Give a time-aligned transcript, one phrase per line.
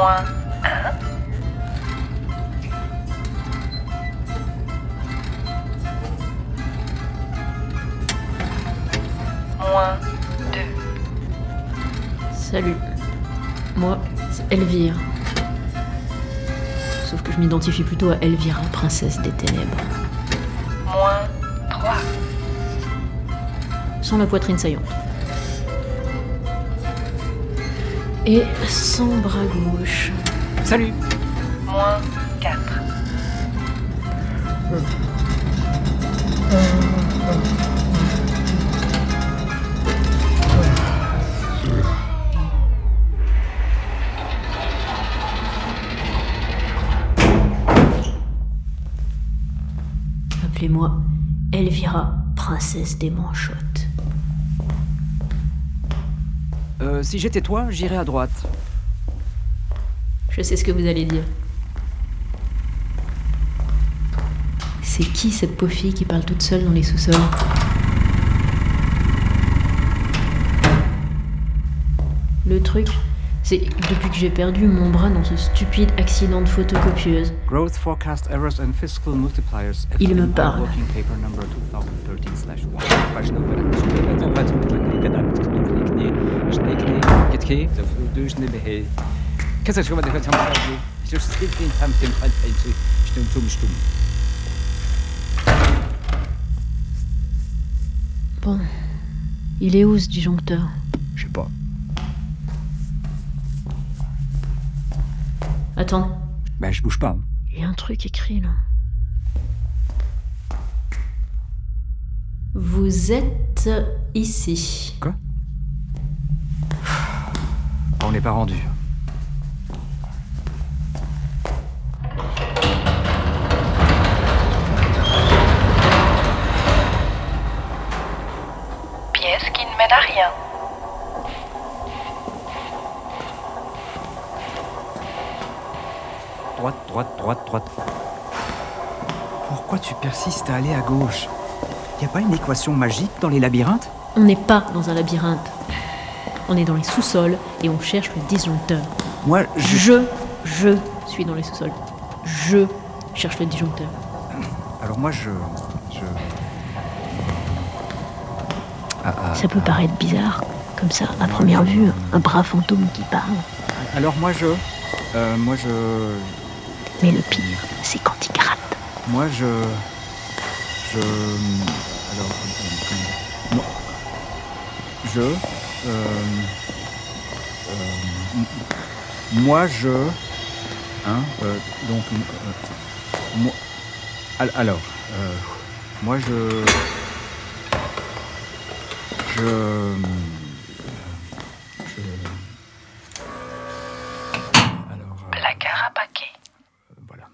[0.00, 0.24] Moins
[0.64, 0.92] 1.
[9.58, 9.98] Moins
[10.52, 10.58] 2.
[12.32, 12.76] Salut.
[13.76, 13.98] Moi,
[14.32, 14.94] c'est Elvire.
[17.04, 19.76] Sauf que je m'identifie plutôt à Elvira, princesse des ténèbres.
[20.86, 21.28] Moins
[21.68, 21.96] 3.
[24.00, 24.99] Sans la poitrine saillante.
[28.26, 30.12] Et sans bras gauche.
[30.64, 30.92] Salut
[31.64, 32.00] Moins
[32.40, 32.80] 4.
[50.44, 50.92] Appelez-moi
[51.52, 53.79] Elvira, princesse des manchottes.
[56.80, 58.30] Euh, si j'étais toi, j'irais à droite.
[60.30, 61.22] Je sais ce que vous allez dire.
[64.82, 67.14] C'est qui cette pauvre fille qui parle toute seule dans les sous-sols
[72.46, 72.88] Le truc,
[73.42, 73.58] c'est
[73.90, 77.32] depuis que j'ai perdu mon bras dans ce stupide accident de photocopieuse.
[77.46, 79.86] Growth forecast errors and fiscal multipliers.
[80.00, 80.66] Il me parle.
[87.40, 88.14] Working paper number 2013/1.
[88.14, 88.84] Page number 2013.
[89.64, 90.22] Qu'est-ce que je vais faire
[91.10, 92.06] Je suis in time to
[93.06, 93.68] stum stum stum.
[98.42, 98.58] Bon.
[99.60, 100.68] Il est où ce disjoncteur?
[101.14, 101.48] Je sais pas.
[105.76, 106.10] Attends,
[106.60, 107.16] Ben je bouge pas.
[107.52, 108.50] il y a un truc écrit là.
[112.54, 113.70] Vous êtes
[114.14, 114.94] ici.
[115.00, 115.14] Quoi?
[118.10, 118.56] On n'est pas rendu.
[129.12, 130.26] Pièce qui ne mène à rien.
[136.58, 137.70] Droite, droite, droite, droite.
[139.46, 141.28] Pourquoi tu persistes à aller à gauche?
[142.02, 143.88] Y a pas une équation magique dans les labyrinthes?
[144.16, 145.48] On n'est pas dans un labyrinthe.
[146.52, 148.80] On est dans les sous-sols et on cherche le disjoncteur.
[149.24, 150.02] Moi, je...
[150.44, 151.70] Je, je suis dans les sous-sols.
[152.24, 152.66] Je
[153.14, 153.86] cherche le disjoncteur.
[154.82, 155.30] Alors moi, je...
[155.92, 156.00] Je...
[159.04, 160.42] Ah, ah, Ça peut paraître bizarre,
[160.78, 163.32] comme ça, à première vue, un bras fantôme qui parle.
[163.96, 164.46] alors moi, je...
[165.14, 165.68] euh, moi, je...
[167.02, 167.42] Mais le pire,
[167.82, 168.58] c'est quand il gratte.
[169.08, 169.46] Moi, je...
[170.92, 170.98] Je...
[170.98, 172.30] Alors...
[172.88, 173.64] comment- Moi...
[175.14, 175.20] Je...
[175.86, 176.06] euh,
[177.70, 177.74] euh,
[179.32, 179.88] moi, je...
[181.06, 181.58] Hein euh,
[181.88, 182.04] Donc...
[183.36, 183.52] moi...
[184.38, 184.80] al- Alors...
[186.02, 186.18] moi.
[186.18, 186.64] Je...
[189.36, 189.42] Je...
[194.92, 195.16] Alors...
[195.26, 196.32] euh, Placard à paquet.
[197.08, 197.26] voilà.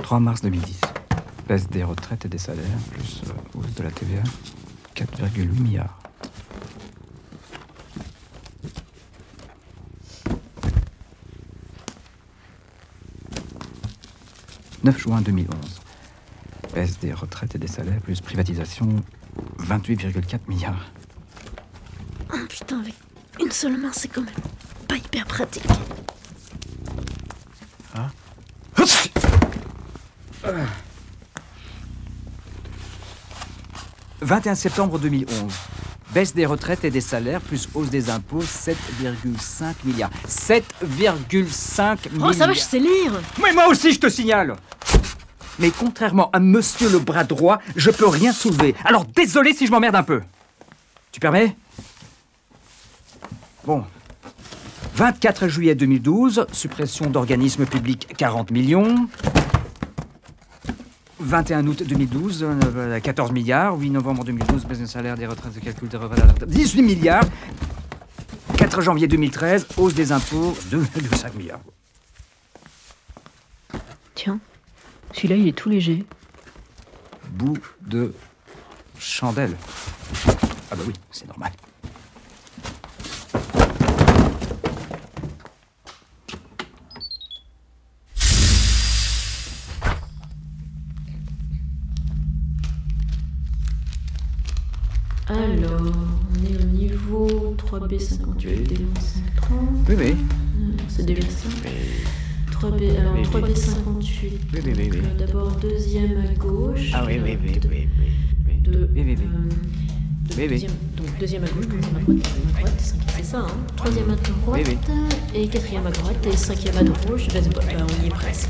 [0.11, 0.81] 3 mars 2010.
[1.47, 4.21] Baisse des retraites et des salaires, plus euh, hausse de la TVA,
[4.93, 5.97] 4,8 milliards.
[14.83, 15.79] «9 juin 2011.
[16.73, 18.89] Baisse des retraites et des salaires, plus privatisation,
[19.59, 20.91] 28,4 milliards.
[22.33, 22.95] Oh putain, avec
[23.39, 24.33] une seule main, c'est quand même
[24.89, 25.63] pas hyper pratique.
[34.21, 35.51] 21 septembre 2011.
[36.13, 40.11] Baisse des retraites et des salaires, plus hausse des impôts, 7,5 milliards.
[40.27, 41.17] 7,5 milliards.
[42.21, 44.55] Oh, ça va, je sais lire Mais moi aussi, je te signale
[45.57, 48.75] Mais contrairement à monsieur le bras droit, je peux rien soulever.
[48.83, 50.21] Alors désolé si je m'emmerde un peu.
[51.11, 51.55] Tu permets?
[53.65, 53.85] Bon.
[54.95, 59.07] 24 juillet 2012, suppression d'organismes publics 40 millions.
[61.21, 63.77] 21 août 2012, euh, 14 milliards.
[63.77, 67.25] 8 novembre 2012, baisse des salaires, des retraites, de calcul des retraites, 18 milliards.
[68.57, 71.59] 4 janvier 2013, hausse des impôts, 2,5 milliards.
[74.15, 74.39] Tiens,
[75.13, 76.05] celui-là, il est tout léger.
[77.31, 78.13] bout de
[78.99, 79.55] chandelle.
[80.69, 81.51] Ah bah oui, c'est normal.
[95.27, 97.55] Alors, on est au niveau
[97.91, 99.59] 3B58 des 530.
[99.89, 100.15] Oui, oui.
[100.15, 101.49] Euh, C'est déjà ça
[102.51, 104.31] 3B, alors 3B58.
[104.53, 106.91] Oui, euh, D'abord deuxième à gauche.
[106.93, 107.87] Ah oui, oui, oui, oui, oui.
[108.47, 108.55] oui.
[108.67, 108.87] euh,
[110.37, 113.47] Oui, deuxième, donc deuxième à gauche, troisième à droite, quatrième à droite, c'est ça, hein
[113.75, 114.67] Troisième à droite,
[115.35, 118.49] et quatrième à droite, et cinquième à gauche, bah, bah, on y est presque.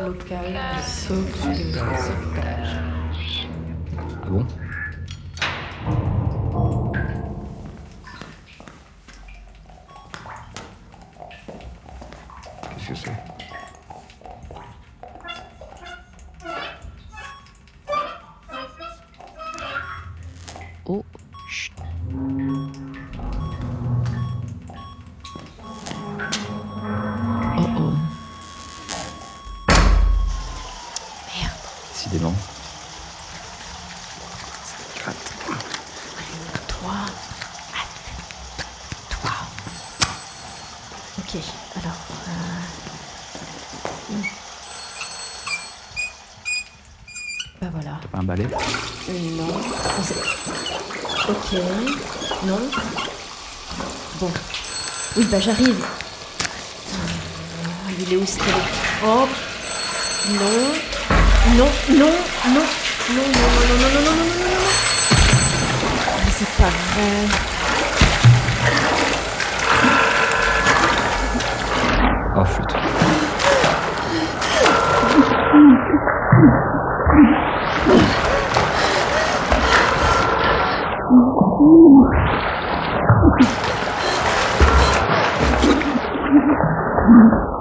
[0.00, 3.48] Local de sauve- de sauvetage.
[4.22, 4.46] Ah bon?
[12.76, 13.12] Qu'est-ce que c'est?
[20.88, 21.04] Oh,
[41.18, 41.40] Ok,
[41.76, 41.96] alors.
[42.28, 44.22] euh, hmm.
[47.60, 47.98] Bah voilà.
[48.02, 48.46] T'as pas un balai
[49.08, 49.48] Non.
[51.28, 51.52] Ok.
[52.44, 52.60] Non.
[54.20, 54.30] Bon.
[55.16, 55.84] Oui, bah j'arrive.
[56.92, 58.62] Ah, Il est où ce téléphone?
[59.04, 59.26] Oh
[60.28, 60.74] Non.
[61.56, 62.10] Non, non, non.
[62.46, 62.62] Non,
[63.14, 64.70] non, non, non, non, non, non, non, non, non, non, non.
[66.08, 67.55] Ah, C'est pas vrai.
[87.16, 87.46] Mm-hmm.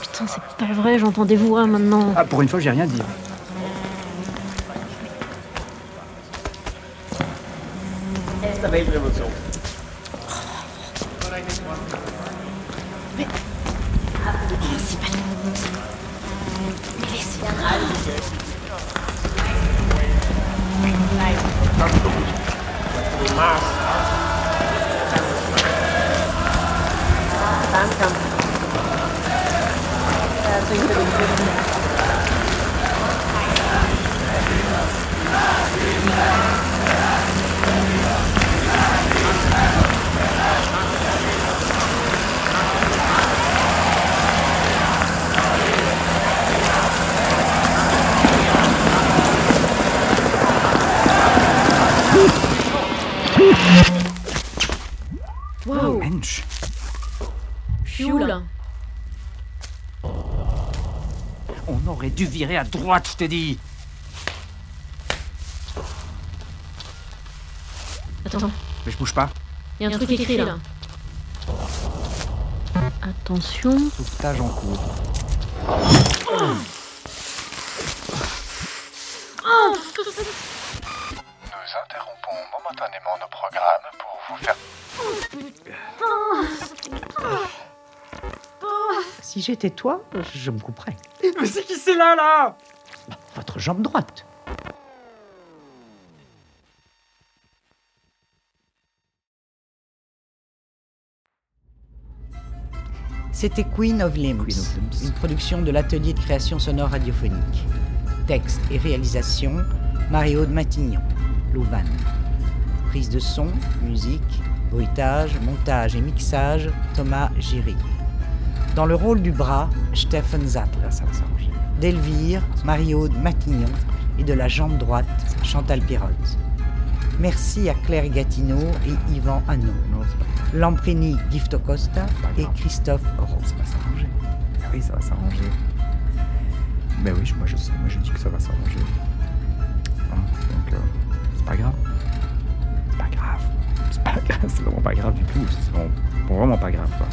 [0.00, 2.12] Putain, c'est pas vrai, j'entends des voix maintenant.
[2.16, 3.02] Ah, pour une fois, j'ai rien dit.
[21.78, 23.73] Tantrum.
[62.14, 63.58] Dû virer à droite, je te dis.
[68.24, 68.50] Attends,
[68.86, 69.28] Mais je bouge pas.
[69.80, 70.56] il y a un truc écrit là.
[73.02, 74.94] Attention, Sauvetage en cours.
[81.46, 84.56] Nous interrompons momentanément nos programmes pour vous faire
[89.22, 90.02] Si j'étais toi,
[90.34, 90.96] je me couperais.
[91.40, 92.56] Mais c'est qui c'est là, là?
[93.34, 94.24] Votre jambe droite.
[103.32, 105.04] C'était Queen of Limbs, Queen of Limbs.
[105.04, 107.66] une production de l'atelier de création sonore radiophonique.
[108.26, 109.56] Texte et réalisation,
[110.10, 111.02] Mario de Matignon,
[111.52, 111.84] Louvain.
[112.88, 113.48] Prise de son,
[113.82, 117.76] musique, bruitage, montage et mixage, Thomas Giry.
[118.74, 120.42] Dans le rôle du bras, Stephen
[120.82, 121.50] va s'arranger.
[121.80, 123.70] d'Elvire, Mario de Matignon
[124.18, 125.06] et de la jambe droite,
[125.44, 126.38] Chantal Pirotte.
[127.20, 130.06] Merci à Claire Gatineau et Yvan grave.
[130.52, 132.46] Lamprini Giftocosta Pas et.
[132.56, 133.46] Christophe Rose.
[133.46, 134.08] Ça va s'arranger.
[134.64, 135.50] Ah oui, ça va s'arranger.
[137.04, 138.78] Mais oui, moi je sais, moi je dis que ça va s'arranger.
[140.12, 140.76] Hein, donc, euh,
[141.36, 141.74] c'est pas grave.
[142.90, 143.40] C'est pas grave.
[143.92, 145.46] C'est pas grave, c'est vraiment pas grave du tout.
[145.48, 145.90] C'est vraiment,
[146.28, 147.06] vraiment pas grave, quoi.